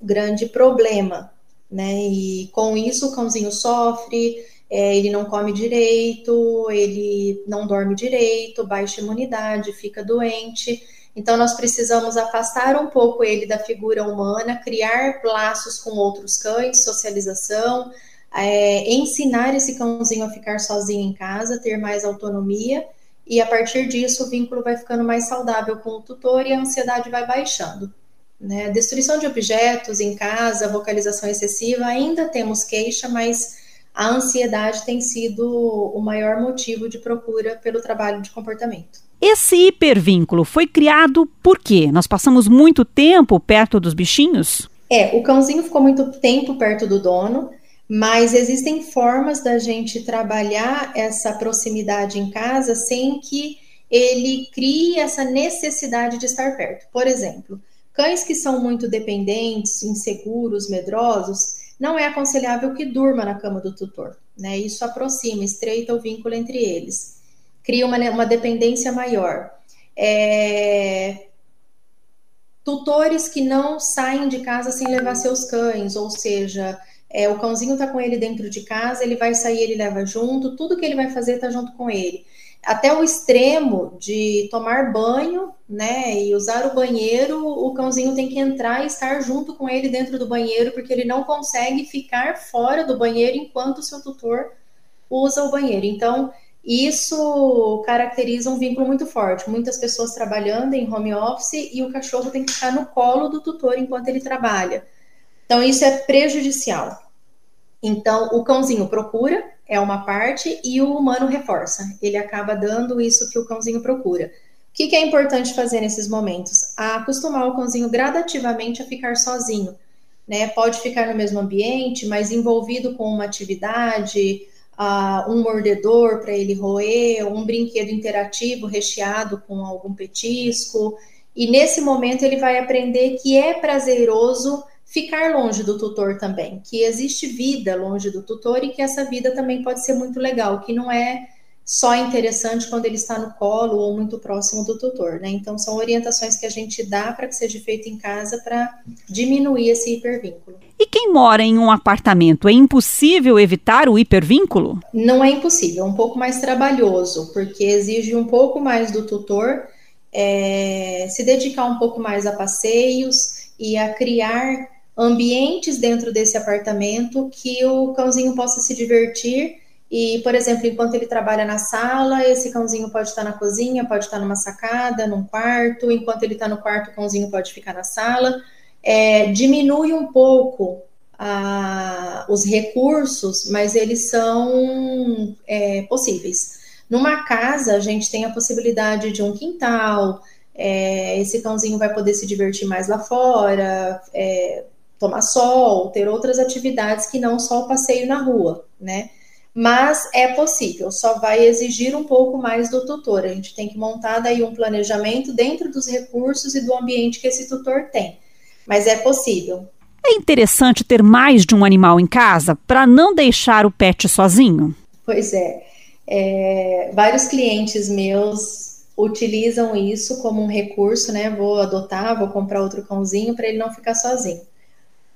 grande 0.00 0.46
problema, 0.46 1.30
né? 1.70 1.92
E 2.08 2.48
com 2.52 2.74
isso 2.74 3.08
o 3.08 3.14
cãozinho 3.14 3.52
sofre, 3.52 4.42
é, 4.70 4.96
ele 4.96 5.10
não 5.10 5.26
come 5.26 5.52
direito, 5.52 6.70
ele 6.70 7.44
não 7.46 7.66
dorme 7.66 7.94
direito, 7.94 8.66
baixa 8.66 9.02
imunidade, 9.02 9.74
fica 9.74 10.02
doente. 10.02 10.82
Então, 11.14 11.36
nós 11.36 11.54
precisamos 11.54 12.16
afastar 12.16 12.74
um 12.80 12.86
pouco 12.86 13.22
ele 13.22 13.46
da 13.46 13.58
figura 13.58 14.02
humana, 14.02 14.56
criar 14.56 15.20
laços 15.22 15.78
com 15.78 15.90
outros 15.90 16.38
cães, 16.38 16.84
socialização, 16.84 17.92
é, 18.34 18.90
ensinar 18.90 19.54
esse 19.54 19.76
cãozinho 19.76 20.24
a 20.24 20.30
ficar 20.30 20.58
sozinho 20.58 21.10
em 21.10 21.12
casa, 21.12 21.60
ter 21.60 21.76
mais 21.76 22.04
autonomia, 22.04 22.86
e 23.26 23.40
a 23.40 23.46
partir 23.46 23.86
disso 23.86 24.24
o 24.24 24.30
vínculo 24.30 24.62
vai 24.62 24.76
ficando 24.76 25.04
mais 25.04 25.28
saudável 25.28 25.76
com 25.76 25.90
o 25.90 26.02
tutor 26.02 26.46
e 26.46 26.52
a 26.52 26.60
ansiedade 26.60 27.10
vai 27.10 27.26
baixando. 27.26 27.92
Né? 28.40 28.70
Destruição 28.70 29.18
de 29.18 29.26
objetos 29.26 30.00
em 30.00 30.16
casa, 30.16 30.68
vocalização 30.68 31.28
excessiva, 31.28 31.84
ainda 31.84 32.28
temos 32.28 32.64
queixa, 32.64 33.08
mas 33.08 33.60
a 33.94 34.08
ansiedade 34.08 34.84
tem 34.84 35.00
sido 35.00 35.46
o 35.94 36.00
maior 36.00 36.40
motivo 36.40 36.88
de 36.88 36.98
procura 36.98 37.56
pelo 37.56 37.80
trabalho 37.80 38.22
de 38.22 38.30
comportamento. 38.30 39.00
Esse 39.24 39.68
hipervínculo 39.68 40.44
foi 40.44 40.66
criado 40.66 41.30
por 41.40 41.56
quê? 41.56 41.92
Nós 41.92 42.08
passamos 42.08 42.48
muito 42.48 42.84
tempo 42.84 43.38
perto 43.38 43.78
dos 43.78 43.94
bichinhos? 43.94 44.68
É, 44.90 45.16
o 45.16 45.22
cãozinho 45.22 45.62
ficou 45.62 45.80
muito 45.80 46.10
tempo 46.18 46.56
perto 46.56 46.88
do 46.88 47.00
dono, 47.00 47.50
mas 47.88 48.34
existem 48.34 48.82
formas 48.82 49.40
da 49.40 49.60
gente 49.60 50.02
trabalhar 50.02 50.92
essa 50.96 51.34
proximidade 51.34 52.18
em 52.18 52.30
casa 52.30 52.74
sem 52.74 53.20
que 53.20 53.58
ele 53.88 54.48
crie 54.52 54.98
essa 54.98 55.22
necessidade 55.22 56.18
de 56.18 56.26
estar 56.26 56.56
perto. 56.56 56.88
Por 56.92 57.06
exemplo, 57.06 57.60
cães 57.92 58.24
que 58.24 58.34
são 58.34 58.60
muito 58.60 58.90
dependentes, 58.90 59.84
inseguros, 59.84 60.68
medrosos, 60.68 61.62
não 61.78 61.96
é 61.96 62.08
aconselhável 62.08 62.74
que 62.74 62.86
durma 62.86 63.24
na 63.24 63.36
cama 63.36 63.60
do 63.60 63.72
tutor. 63.72 64.16
Né? 64.36 64.58
Isso 64.58 64.84
aproxima, 64.84 65.44
estreita 65.44 65.94
o 65.94 66.00
vínculo 66.00 66.34
entre 66.34 66.58
eles 66.58 67.21
cria 67.62 67.86
uma, 67.86 67.98
uma 68.10 68.26
dependência 68.26 68.92
maior. 68.92 69.50
É, 69.96 71.26
tutores 72.64 73.28
que 73.28 73.40
não 73.40 73.78
saem 73.80 74.28
de 74.28 74.40
casa 74.40 74.70
sem 74.70 74.88
levar 74.88 75.14
seus 75.14 75.44
cães, 75.44 75.96
ou 75.96 76.10
seja, 76.10 76.80
é, 77.10 77.28
o 77.28 77.38
cãozinho 77.38 77.74
está 77.74 77.86
com 77.86 78.00
ele 78.00 78.16
dentro 78.16 78.48
de 78.48 78.62
casa, 78.62 79.04
ele 79.04 79.16
vai 79.16 79.34
sair, 79.34 79.60
ele 79.60 79.74
leva 79.74 80.04
junto, 80.06 80.56
tudo 80.56 80.76
que 80.76 80.84
ele 80.84 80.94
vai 80.94 81.10
fazer 81.10 81.34
está 81.34 81.50
junto 81.50 81.72
com 81.72 81.90
ele. 81.90 82.24
até 82.64 82.94
o 82.94 83.02
extremo 83.02 83.96
de 83.98 84.48
tomar 84.50 84.92
banho, 84.92 85.52
né, 85.68 86.22
e 86.22 86.34
usar 86.34 86.66
o 86.66 86.74
banheiro, 86.74 87.44
o 87.44 87.74
cãozinho 87.74 88.14
tem 88.14 88.28
que 88.28 88.38
entrar 88.38 88.84
e 88.84 88.86
estar 88.86 89.20
junto 89.20 89.54
com 89.54 89.68
ele 89.68 89.88
dentro 89.88 90.18
do 90.18 90.28
banheiro, 90.28 90.70
porque 90.72 90.92
ele 90.92 91.04
não 91.04 91.24
consegue 91.24 91.84
ficar 91.84 92.36
fora 92.38 92.84
do 92.84 92.96
banheiro 92.98 93.36
enquanto 93.36 93.78
o 93.78 93.82
seu 93.82 94.00
tutor 94.02 94.52
usa 95.10 95.42
o 95.42 95.50
banheiro. 95.50 95.84
Então, 95.86 96.32
isso 96.64 97.82
caracteriza 97.84 98.48
um 98.48 98.58
vínculo 98.58 98.86
muito 98.86 99.04
forte. 99.06 99.50
Muitas 99.50 99.78
pessoas 99.78 100.14
trabalhando 100.14 100.74
em 100.74 100.92
home 100.92 101.12
office 101.12 101.70
e 101.72 101.82
o 101.82 101.90
cachorro 101.90 102.30
tem 102.30 102.44
que 102.44 102.52
ficar 102.52 102.72
no 102.72 102.86
colo 102.86 103.28
do 103.28 103.40
tutor 103.40 103.76
enquanto 103.76 104.08
ele 104.08 104.20
trabalha. 104.20 104.84
Então, 105.44 105.62
isso 105.62 105.84
é 105.84 105.98
prejudicial. 105.98 107.02
Então, 107.82 108.28
o 108.32 108.44
cãozinho 108.44 108.86
procura, 108.86 109.42
é 109.68 109.80
uma 109.80 110.04
parte, 110.04 110.60
e 110.62 110.80
o 110.80 110.96
humano 110.96 111.26
reforça. 111.26 111.98
Ele 112.00 112.16
acaba 112.16 112.54
dando 112.54 113.00
isso 113.00 113.28
que 113.28 113.38
o 113.38 113.44
cãozinho 113.44 113.82
procura. 113.82 114.26
O 114.26 114.74
que, 114.74 114.86
que 114.86 114.96
é 114.96 115.04
importante 115.04 115.52
fazer 115.54 115.80
nesses 115.80 116.08
momentos? 116.08 116.72
Acostumar 116.76 117.48
o 117.48 117.56
cãozinho 117.56 117.90
gradativamente 117.90 118.80
a 118.80 118.86
ficar 118.86 119.16
sozinho. 119.16 119.76
Né? 120.26 120.46
Pode 120.46 120.80
ficar 120.80 121.08
no 121.08 121.14
mesmo 121.14 121.40
ambiente, 121.40 122.06
mas 122.06 122.30
envolvido 122.30 122.94
com 122.94 123.04
uma 123.04 123.24
atividade, 123.24 124.46
uh, 124.78 125.30
um 125.30 125.42
mordedor 125.42 126.20
para 126.20 126.32
ele 126.32 126.54
roer, 126.54 127.26
um 127.26 127.44
brinquedo 127.44 127.90
interativo 127.90 128.66
recheado 128.66 129.42
com 129.46 129.64
algum 129.64 129.94
petisco. 129.94 130.96
E 131.34 131.50
nesse 131.50 131.80
momento 131.80 132.24
ele 132.24 132.36
vai 132.36 132.58
aprender 132.58 133.16
que 133.22 133.36
é 133.36 133.54
prazeroso 133.54 134.62
ficar 134.84 135.34
longe 135.34 135.62
do 135.62 135.78
tutor 135.78 136.18
também, 136.18 136.60
que 136.62 136.82
existe 136.82 137.26
vida 137.26 137.74
longe 137.74 138.10
do 138.10 138.22
tutor 138.22 138.62
e 138.62 138.70
que 138.70 138.82
essa 138.82 139.04
vida 139.08 139.34
também 139.34 139.62
pode 139.62 139.82
ser 139.84 139.94
muito 139.94 140.20
legal, 140.20 140.60
que 140.60 140.72
não 140.72 140.92
é 140.92 141.28
só 141.64 141.94
interessante 141.94 142.68
quando 142.68 142.86
ele 142.86 142.96
está 142.96 143.18
no 143.18 143.32
colo 143.34 143.76
ou 143.76 143.94
muito 143.94 144.18
próximo 144.18 144.64
do 144.64 144.78
tutor, 144.78 145.20
né? 145.20 145.28
Então 145.28 145.56
são 145.56 145.76
orientações 145.76 146.36
que 146.36 146.44
a 146.44 146.50
gente 146.50 146.82
dá 146.84 147.12
para 147.12 147.28
que 147.28 147.34
seja 147.34 147.60
feito 147.60 147.88
em 147.88 147.96
casa 147.96 148.38
para 148.38 148.80
diminuir 149.08 149.70
esse 149.70 149.94
hipervínculo. 149.94 150.58
E 150.78 150.86
quem 150.86 151.12
mora 151.12 151.42
em 151.42 151.58
um 151.58 151.70
apartamento, 151.70 152.48
é 152.48 152.52
impossível 152.52 153.38
evitar 153.38 153.88
o 153.88 153.98
hipervínculo? 153.98 154.80
Não 154.92 155.22
é 155.22 155.30
impossível, 155.30 155.84
é 155.84 155.86
um 155.86 155.94
pouco 155.94 156.18
mais 156.18 156.40
trabalhoso, 156.40 157.32
porque 157.32 157.64
exige 157.64 158.16
um 158.16 158.24
pouco 158.24 158.58
mais 158.60 158.90
do 158.90 159.06
tutor, 159.06 159.68
é, 160.12 161.06
se 161.08 161.24
dedicar 161.24 161.66
um 161.66 161.78
pouco 161.78 162.00
mais 162.00 162.26
a 162.26 162.32
passeios 162.32 163.52
e 163.58 163.76
a 163.76 163.94
criar 163.94 164.68
ambientes 164.96 165.78
dentro 165.78 166.12
desse 166.12 166.36
apartamento 166.36 167.30
que 167.32 167.64
o 167.64 167.94
cãozinho 167.94 168.34
possa 168.34 168.60
se 168.60 168.74
divertir. 168.74 169.61
E, 169.92 170.20
por 170.24 170.34
exemplo, 170.34 170.66
enquanto 170.66 170.94
ele 170.94 171.06
trabalha 171.06 171.44
na 171.44 171.58
sala, 171.58 172.26
esse 172.26 172.50
cãozinho 172.50 172.88
pode 172.88 173.10
estar 173.10 173.22
na 173.22 173.34
cozinha, 173.34 173.84
pode 173.84 174.06
estar 174.06 174.18
numa 174.18 174.34
sacada, 174.34 175.06
num 175.06 175.22
quarto. 175.22 175.92
Enquanto 175.92 176.22
ele 176.22 176.32
está 176.32 176.48
no 176.48 176.56
quarto, 176.56 176.90
o 176.90 176.94
cãozinho 176.94 177.30
pode 177.30 177.52
ficar 177.52 177.74
na 177.74 177.84
sala. 177.84 178.40
É, 178.82 179.30
diminui 179.32 179.92
um 179.92 180.10
pouco 180.10 180.80
a, 181.18 182.24
os 182.26 182.42
recursos, 182.42 183.50
mas 183.50 183.74
eles 183.74 184.08
são 184.08 185.36
é, 185.46 185.82
possíveis. 185.82 186.62
Numa 186.88 187.24
casa, 187.24 187.74
a 187.74 187.80
gente 187.80 188.10
tem 188.10 188.24
a 188.24 188.30
possibilidade 188.30 189.12
de 189.12 189.22
um 189.22 189.34
quintal, 189.34 190.22
é, 190.54 191.20
esse 191.20 191.42
cãozinho 191.42 191.76
vai 191.76 191.92
poder 191.92 192.14
se 192.14 192.26
divertir 192.26 192.66
mais 192.66 192.88
lá 192.88 192.98
fora, 192.98 194.00
é, 194.14 194.64
tomar 194.98 195.20
sol, 195.20 195.90
ter 195.90 196.08
outras 196.08 196.38
atividades 196.38 197.06
que 197.08 197.18
não 197.18 197.38
só 197.38 197.64
o 197.64 197.68
passeio 197.68 198.06
na 198.06 198.22
rua, 198.22 198.64
né? 198.80 199.10
Mas 199.54 200.08
é 200.14 200.28
possível, 200.28 200.90
só 200.90 201.18
vai 201.18 201.44
exigir 201.44 201.94
um 201.94 202.04
pouco 202.04 202.38
mais 202.38 202.70
do 202.70 202.86
tutor. 202.86 203.24
A 203.24 203.28
gente 203.28 203.54
tem 203.54 203.68
que 203.68 203.76
montar 203.76 204.20
daí 204.20 204.42
um 204.42 204.54
planejamento 204.54 205.32
dentro 205.32 205.70
dos 205.70 205.86
recursos 205.86 206.54
e 206.54 206.64
do 206.64 206.74
ambiente 206.74 207.20
que 207.20 207.26
esse 207.26 207.48
tutor 207.48 207.90
tem. 207.92 208.18
Mas 208.66 208.86
é 208.86 208.96
possível. 208.96 209.68
É 210.04 210.14
interessante 210.14 210.82
ter 210.82 211.02
mais 211.02 211.44
de 211.44 211.54
um 211.54 211.64
animal 211.64 212.00
em 212.00 212.06
casa 212.06 212.56
para 212.66 212.86
não 212.86 213.14
deixar 213.14 213.66
o 213.66 213.70
pet 213.70 214.08
sozinho? 214.08 214.74
Pois 215.04 215.32
é. 215.34 215.62
é. 216.06 216.90
Vários 216.94 217.26
clientes 217.26 217.88
meus 217.90 218.72
utilizam 218.96 219.76
isso 219.76 220.20
como 220.22 220.42
um 220.42 220.46
recurso, 220.46 221.12
né? 221.12 221.30
Vou 221.30 221.60
adotar, 221.60 222.18
vou 222.18 222.28
comprar 222.28 222.62
outro 222.62 222.82
cãozinho 222.82 223.34
para 223.34 223.48
ele 223.48 223.58
não 223.58 223.72
ficar 223.72 223.94
sozinho. 223.94 224.40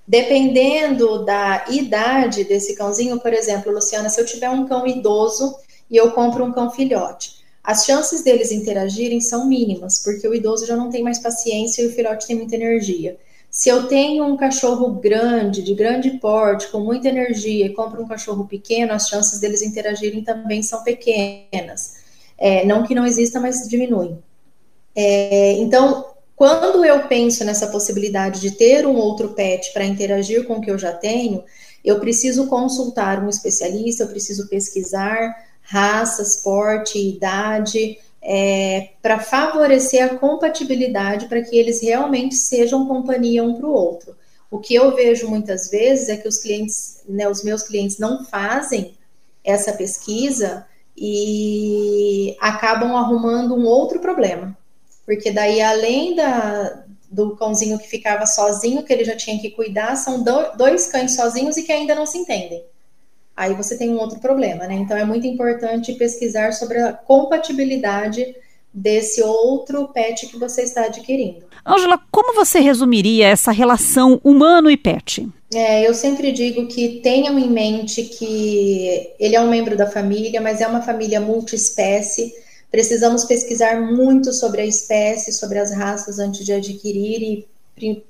Dependendo 0.06 1.24
da 1.24 1.64
idade 1.68 2.44
desse 2.44 2.76
cãozinho, 2.76 3.18
por 3.18 3.32
exemplo, 3.32 3.72
Luciana, 3.72 4.08
se 4.08 4.20
eu 4.20 4.24
tiver 4.24 4.48
um 4.48 4.66
cão 4.66 4.86
idoso 4.86 5.56
e 5.90 5.96
eu 5.96 6.12
compro 6.12 6.44
um 6.44 6.52
cão 6.52 6.70
filhote, 6.70 7.36
as 7.62 7.84
chances 7.84 8.22
deles 8.22 8.52
interagirem 8.52 9.20
são 9.20 9.48
mínimas, 9.48 10.00
porque 10.02 10.28
o 10.28 10.34
idoso 10.34 10.64
já 10.64 10.76
não 10.76 10.88
tem 10.88 11.02
mais 11.02 11.18
paciência 11.18 11.82
e 11.82 11.86
o 11.86 11.92
filhote 11.92 12.26
tem 12.26 12.36
muita 12.36 12.54
energia. 12.54 13.16
Se 13.50 13.68
eu 13.68 13.88
tenho 13.88 14.24
um 14.24 14.36
cachorro 14.36 14.90
grande, 14.90 15.62
de 15.62 15.74
grande 15.74 16.10
porte, 16.18 16.68
com 16.68 16.78
muita 16.78 17.08
energia, 17.08 17.66
e 17.66 17.74
compro 17.74 18.02
um 18.02 18.06
cachorro 18.06 18.46
pequeno, 18.46 18.92
as 18.92 19.08
chances 19.08 19.40
deles 19.40 19.62
interagirem 19.62 20.22
também 20.22 20.62
são 20.62 20.84
pequenas. 20.84 21.96
É, 22.38 22.64
não 22.64 22.86
que 22.86 22.94
não 22.94 23.06
exista, 23.06 23.40
mas 23.40 23.66
diminuem. 23.68 24.18
É, 24.94 25.52
então, 25.54 26.04
quando 26.36 26.84
eu 26.84 27.08
penso 27.08 27.42
nessa 27.46 27.66
possibilidade 27.68 28.40
de 28.42 28.50
ter 28.50 28.86
um 28.86 28.94
outro 28.94 29.30
pet 29.30 29.72
para 29.72 29.86
interagir 29.86 30.44
com 30.44 30.56
o 30.56 30.60
que 30.60 30.70
eu 30.70 30.78
já 30.78 30.92
tenho, 30.92 31.42
eu 31.82 31.98
preciso 31.98 32.46
consultar 32.46 33.24
um 33.24 33.28
especialista, 33.30 34.02
eu 34.02 34.08
preciso 34.08 34.46
pesquisar 34.46 35.34
raças, 35.62 36.36
porte, 36.36 36.98
idade, 36.98 37.98
é, 38.20 38.90
para 39.00 39.18
favorecer 39.18 40.04
a 40.04 40.18
compatibilidade 40.18 41.26
para 41.26 41.40
que 41.40 41.56
eles 41.56 41.80
realmente 41.80 42.34
sejam 42.34 42.86
companhia 42.86 43.42
um 43.42 43.54
para 43.54 43.66
o 43.66 43.72
outro. 43.72 44.14
O 44.50 44.58
que 44.58 44.74
eu 44.74 44.94
vejo 44.94 45.28
muitas 45.28 45.70
vezes 45.70 46.10
é 46.10 46.18
que 46.18 46.28
os 46.28 46.36
clientes, 46.36 47.02
né, 47.08 47.26
os 47.28 47.42
meus 47.42 47.62
clientes 47.62 47.98
não 47.98 48.24
fazem 48.26 48.94
essa 49.42 49.72
pesquisa 49.72 50.66
e 50.94 52.36
acabam 52.40 52.94
arrumando 52.94 53.54
um 53.54 53.64
outro 53.64 54.00
problema 54.00 54.56
porque 55.06 55.30
daí 55.30 55.62
além 55.62 56.16
da, 56.16 56.84
do 57.10 57.36
cãozinho 57.36 57.78
que 57.78 57.88
ficava 57.88 58.26
sozinho, 58.26 58.82
que 58.82 58.92
ele 58.92 59.04
já 59.04 59.16
tinha 59.16 59.40
que 59.40 59.50
cuidar, 59.50 59.96
são 59.96 60.22
do, 60.22 60.56
dois 60.56 60.88
cães 60.88 61.14
sozinhos 61.14 61.56
e 61.56 61.62
que 61.62 61.72
ainda 61.72 61.94
não 61.94 62.04
se 62.04 62.18
entendem. 62.18 62.62
Aí 63.36 63.54
você 63.54 63.78
tem 63.78 63.90
um 63.90 63.98
outro 63.98 64.18
problema, 64.18 64.66
né? 64.66 64.74
Então 64.74 64.96
é 64.96 65.04
muito 65.04 65.26
importante 65.26 65.92
pesquisar 65.94 66.52
sobre 66.52 66.78
a 66.78 66.92
compatibilidade 66.92 68.34
desse 68.72 69.22
outro 69.22 69.88
pet 69.88 70.26
que 70.26 70.38
você 70.38 70.62
está 70.62 70.84
adquirindo. 70.84 71.44
Ângela, 71.64 71.98
como 72.10 72.34
você 72.34 72.60
resumiria 72.60 73.28
essa 73.28 73.52
relação 73.52 74.20
humano 74.24 74.70
e 74.70 74.76
pet? 74.76 75.26
É, 75.54 75.86
eu 75.86 75.94
sempre 75.94 76.32
digo 76.32 76.66
que 76.66 77.00
tenham 77.00 77.38
em 77.38 77.48
mente 77.48 78.02
que 78.02 79.12
ele 79.18 79.36
é 79.36 79.40
um 79.40 79.48
membro 79.48 79.76
da 79.76 79.86
família, 79.86 80.40
mas 80.40 80.60
é 80.60 80.66
uma 80.66 80.82
família 80.82 81.20
multiespécie 81.20 82.34
Precisamos 82.70 83.24
pesquisar 83.24 83.80
muito 83.80 84.32
sobre 84.32 84.60
a 84.60 84.66
espécie, 84.66 85.32
sobre 85.32 85.58
as 85.58 85.72
raças 85.72 86.18
antes 86.18 86.44
de 86.44 86.52
adquirir 86.52 87.46
e 87.78 88.02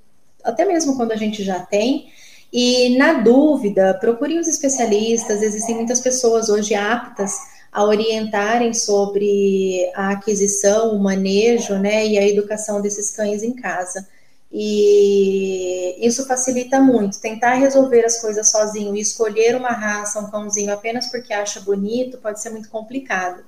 até 0.43 0.65
mesmo 0.65 0.97
quando 0.97 1.13
a 1.13 1.17
gente 1.17 1.43
já 1.43 1.61
tem. 1.61 2.11
E 2.53 2.97
na 2.97 3.15
dúvida, 3.15 3.95
procurem 4.01 4.39
os 4.39 4.49
especialistas. 4.49 5.43
Existem 5.43 5.75
muitas 5.75 6.01
pessoas 6.01 6.49
hoje 6.49 6.75
aptas 6.75 7.35
a 7.73 7.85
orientarem 7.85 8.73
sobre 8.73 9.91
a 9.95 10.13
aquisição, 10.13 10.95
o 10.95 10.99
manejo, 10.99 11.75
né, 11.79 12.07
e 12.07 12.17
a 12.17 12.27
educação 12.27 12.81
desses 12.81 13.11
cães 13.11 13.43
em 13.43 13.53
casa. 13.53 14.09
E 14.51 15.97
isso 16.01 16.25
facilita 16.27 16.81
muito. 16.81 17.21
Tentar 17.21 17.55
resolver 17.55 18.05
as 18.05 18.21
coisas 18.21 18.51
sozinho 18.51 18.97
e 18.97 19.01
escolher 19.01 19.57
uma 19.57 19.73
raça, 19.73 20.21
um 20.21 20.31
cãozinho 20.31 20.73
apenas 20.73 21.09
porque 21.09 21.35
acha 21.35 21.61
bonito, 21.61 22.17
pode 22.19 22.41
ser 22.41 22.51
muito 22.51 22.71
complicado. 22.71 23.45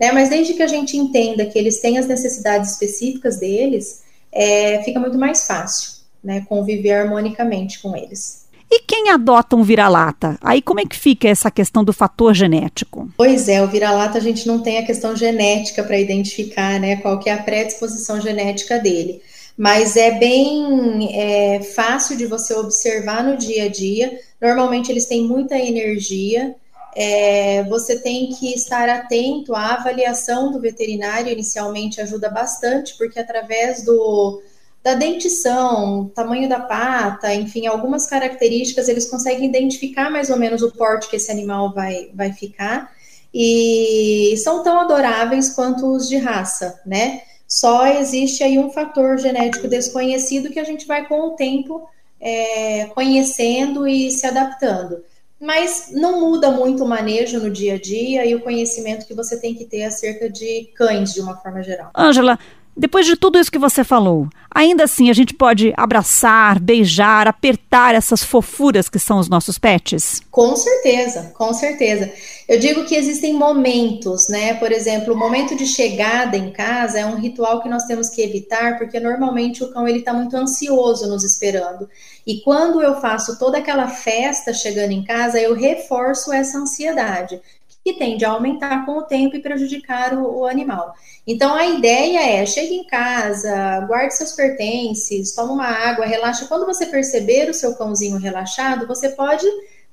Né? 0.00 0.12
Mas 0.12 0.28
desde 0.28 0.54
que 0.54 0.62
a 0.62 0.66
gente 0.66 0.96
entenda 0.96 1.46
que 1.46 1.58
eles 1.58 1.80
têm 1.80 1.98
as 1.98 2.06
necessidades 2.06 2.72
específicas 2.72 3.38
deles, 3.38 4.02
é, 4.32 4.82
fica 4.82 5.00
muito 5.00 5.18
mais 5.18 5.46
fácil 5.46 5.96
né, 6.22 6.44
conviver 6.48 6.92
harmonicamente 6.92 7.80
com 7.80 7.96
eles. 7.96 8.46
E 8.70 8.80
quem 8.80 9.10
adota 9.10 9.54
um 9.54 9.62
vira-lata? 9.62 10.36
Aí 10.40 10.60
como 10.60 10.80
é 10.80 10.84
que 10.84 10.96
fica 10.96 11.28
essa 11.28 11.50
questão 11.50 11.84
do 11.84 11.92
fator 11.92 12.34
genético? 12.34 13.08
Pois 13.16 13.48
é, 13.48 13.62
o 13.62 13.68
vira-lata 13.68 14.18
a 14.18 14.20
gente 14.20 14.46
não 14.46 14.60
tem 14.60 14.78
a 14.78 14.84
questão 14.84 15.14
genética 15.14 15.84
para 15.84 15.98
identificar 15.98 16.80
né, 16.80 16.96
qual 16.96 17.18
que 17.20 17.30
é 17.30 17.32
a 17.32 17.42
predisposição 17.42 18.20
genética 18.20 18.78
dele. 18.78 19.22
Mas 19.56 19.96
é 19.96 20.18
bem 20.18 21.16
é, 21.18 21.62
fácil 21.62 22.16
de 22.16 22.26
você 22.26 22.54
observar 22.54 23.24
no 23.24 23.38
dia 23.38 23.64
a 23.64 23.68
dia. 23.68 24.18
Normalmente 24.42 24.90
eles 24.90 25.06
têm 25.06 25.22
muita 25.22 25.56
energia, 25.56 26.54
é, 26.98 27.62
você 27.64 27.98
tem 27.98 28.30
que 28.30 28.54
estar 28.54 28.88
atento 28.88 29.54
à 29.54 29.74
avaliação 29.74 30.50
do 30.50 30.58
veterinário, 30.58 31.30
inicialmente 31.30 32.00
ajuda 32.00 32.30
bastante, 32.30 32.96
porque 32.96 33.20
através 33.20 33.84
do, 33.84 34.42
da 34.82 34.94
dentição, 34.94 36.10
tamanho 36.14 36.48
da 36.48 36.58
pata, 36.58 37.34
enfim, 37.34 37.66
algumas 37.66 38.06
características, 38.06 38.88
eles 38.88 39.10
conseguem 39.10 39.46
identificar 39.46 40.10
mais 40.10 40.30
ou 40.30 40.38
menos 40.38 40.62
o 40.62 40.72
porte 40.72 41.10
que 41.10 41.16
esse 41.16 41.30
animal 41.30 41.70
vai, 41.74 42.10
vai 42.14 42.32
ficar. 42.32 42.90
e 43.34 44.34
são 44.38 44.62
tão 44.62 44.80
adoráveis 44.80 45.50
quanto 45.50 45.94
os 45.94 46.08
de 46.08 46.16
raça, 46.16 46.80
né? 46.86 47.20
Só 47.46 47.86
existe 47.86 48.42
aí 48.42 48.58
um 48.58 48.70
fator 48.70 49.18
genético 49.18 49.68
desconhecido 49.68 50.50
que 50.50 50.58
a 50.58 50.64
gente 50.64 50.86
vai 50.86 51.06
com 51.06 51.28
o 51.28 51.36
tempo 51.36 51.86
é, 52.18 52.86
conhecendo 52.86 53.86
e 53.86 54.10
se 54.10 54.26
adaptando. 54.26 55.04
Mas 55.40 55.90
não 55.92 56.20
muda 56.20 56.50
muito 56.50 56.82
o 56.82 56.88
manejo 56.88 57.38
no 57.38 57.50
dia 57.50 57.74
a 57.74 57.78
dia 57.78 58.24
e 58.24 58.34
o 58.34 58.40
conhecimento 58.40 59.06
que 59.06 59.14
você 59.14 59.38
tem 59.38 59.54
que 59.54 59.66
ter 59.66 59.84
acerca 59.84 60.30
de 60.30 60.70
cães 60.74 61.12
de 61.12 61.20
uma 61.20 61.36
forma 61.36 61.62
geral. 61.62 61.90
Ângela, 61.94 62.38
depois 62.76 63.06
de 63.06 63.16
tudo 63.16 63.38
isso 63.38 63.50
que 63.50 63.58
você 63.58 63.82
falou, 63.82 64.28
ainda 64.54 64.84
assim 64.84 65.08
a 65.08 65.14
gente 65.14 65.32
pode 65.32 65.72
abraçar, 65.76 66.60
beijar, 66.60 67.26
apertar 67.26 67.94
essas 67.94 68.22
fofuras 68.22 68.88
que 68.88 68.98
são 68.98 69.18
os 69.18 69.28
nossos 69.28 69.58
pets? 69.58 70.20
Com 70.30 70.54
certeza, 70.54 71.32
com 71.34 71.54
certeza. 71.54 72.12
Eu 72.46 72.58
digo 72.58 72.84
que 72.84 72.94
existem 72.94 73.32
momentos, 73.32 74.28
né? 74.28 74.54
Por 74.54 74.70
exemplo, 74.70 75.14
o 75.14 75.16
momento 75.16 75.56
de 75.56 75.66
chegada 75.66 76.36
em 76.36 76.52
casa 76.52 76.98
é 76.98 77.06
um 77.06 77.16
ritual 77.16 77.62
que 77.62 77.68
nós 77.68 77.84
temos 77.84 78.10
que 78.10 78.20
evitar, 78.20 78.76
porque 78.76 79.00
normalmente 79.00 79.64
o 79.64 79.72
cão 79.72 79.88
ele 79.88 80.00
está 80.00 80.12
muito 80.12 80.36
ansioso 80.36 81.08
nos 81.08 81.24
esperando. 81.24 81.88
E 82.26 82.40
quando 82.42 82.82
eu 82.82 83.00
faço 83.00 83.38
toda 83.38 83.58
aquela 83.58 83.88
festa 83.88 84.52
chegando 84.52 84.92
em 84.92 85.02
casa, 85.02 85.40
eu 85.40 85.54
reforço 85.54 86.32
essa 86.32 86.58
ansiedade 86.58 87.40
que 87.86 87.92
tende 87.92 88.24
a 88.24 88.30
aumentar 88.30 88.84
com 88.84 88.98
o 88.98 89.02
tempo 89.02 89.36
e 89.36 89.40
prejudicar 89.40 90.12
o, 90.12 90.40
o 90.40 90.44
animal. 90.44 90.92
Então 91.24 91.54
a 91.54 91.64
ideia 91.66 92.40
é: 92.40 92.44
chegue 92.44 92.74
em 92.74 92.84
casa, 92.84 93.78
guarde 93.86 94.12
seus 94.12 94.32
pertences, 94.32 95.36
toma 95.36 95.52
uma 95.52 95.68
água, 95.68 96.04
relaxa. 96.04 96.46
Quando 96.46 96.66
você 96.66 96.86
perceber 96.86 97.48
o 97.48 97.54
seu 97.54 97.76
cãozinho 97.76 98.18
relaxado, 98.18 98.88
você 98.88 99.10
pode 99.10 99.46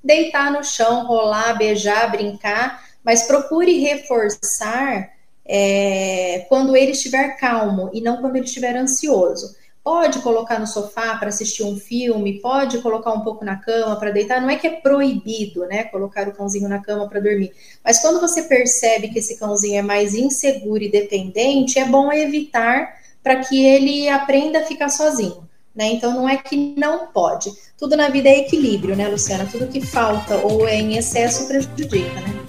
deitar 0.03 0.51
no 0.51 0.63
chão, 0.63 1.05
rolar, 1.05 1.53
beijar, 1.53 2.09
brincar, 2.09 2.83
mas 3.05 3.27
procure 3.27 3.77
reforçar 3.77 5.11
é, 5.45 6.47
quando 6.49 6.75
ele 6.75 6.93
estiver 6.93 7.37
calmo 7.37 7.91
e 7.93 8.01
não 8.01 8.17
quando 8.17 8.37
ele 8.37 8.45
estiver 8.45 8.75
ansioso. 8.75 9.55
Pode 9.83 10.19
colocar 10.19 10.59
no 10.59 10.65
sofá 10.65 11.17
para 11.17 11.27
assistir 11.27 11.63
um 11.63 11.75
filme, 11.75 12.39
pode 12.39 12.81
colocar 12.81 13.11
um 13.11 13.19
pouco 13.19 13.43
na 13.43 13.57
cama 13.57 13.97
para 13.97 14.11
deitar. 14.11 14.41
Não 14.41 14.49
é 14.49 14.55
que 14.55 14.65
é 14.65 14.79
proibido, 14.79 15.65
né, 15.65 15.83
colocar 15.83 16.27
o 16.27 16.31
cãozinho 16.31 16.69
na 16.69 16.79
cama 16.79 17.09
para 17.09 17.19
dormir. 17.19 17.51
Mas 17.83 18.01
quando 18.01 18.21
você 18.21 18.43
percebe 18.43 19.09
que 19.09 19.19
esse 19.19 19.37
cãozinho 19.37 19.79
é 19.79 19.81
mais 19.81 20.13
inseguro 20.13 20.83
e 20.83 20.89
dependente, 20.89 21.79
é 21.79 21.85
bom 21.85 22.13
evitar 22.13 22.95
para 23.21 23.37
que 23.37 23.65
ele 23.65 24.07
aprenda 24.07 24.59
a 24.59 24.65
ficar 24.65 24.89
sozinho. 24.89 25.47
Né? 25.75 25.87
Então 25.87 26.13
não 26.13 26.29
é 26.29 26.37
que 26.37 26.75
não 26.77 27.07
pode. 27.07 27.51
Tudo 27.77 27.97
na 27.97 28.07
vida 28.07 28.29
é 28.29 28.39
equilíbrio, 28.39 28.95
né, 28.95 29.07
Luciana? 29.07 29.47
Tudo 29.51 29.67
que 29.67 29.81
falta 29.81 30.37
ou 30.37 30.67
é 30.67 30.75
em 30.75 30.97
excesso 30.97 31.47
prejudica, 31.47 32.21
né? 32.21 32.42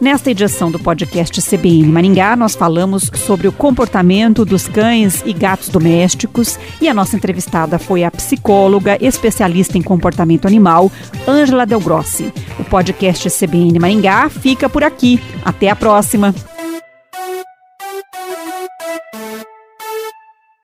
Nesta 0.00 0.30
edição 0.30 0.70
do 0.70 0.78
podcast 0.78 1.42
CBN 1.42 1.92
Maringá, 1.92 2.34
nós 2.34 2.54
falamos 2.54 3.10
sobre 3.14 3.46
o 3.46 3.52
comportamento 3.52 4.46
dos 4.46 4.66
cães 4.66 5.22
e 5.26 5.32
gatos 5.34 5.68
domésticos 5.68 6.58
e 6.80 6.88
a 6.88 6.94
nossa 6.94 7.16
entrevistada 7.16 7.78
foi 7.78 8.02
a 8.02 8.10
psicóloga 8.10 8.96
especialista 8.98 9.76
em 9.76 9.82
comportamento 9.82 10.46
animal, 10.46 10.90
Ângela 11.28 11.66
Del 11.66 11.80
Grossi. 11.80 12.32
O 12.58 12.64
podcast 12.64 13.28
CBN 13.28 13.78
Maringá 13.78 14.30
fica 14.30 14.70
por 14.70 14.82
aqui. 14.82 15.20
Até 15.44 15.68
a 15.68 15.76
próxima. 15.76 16.34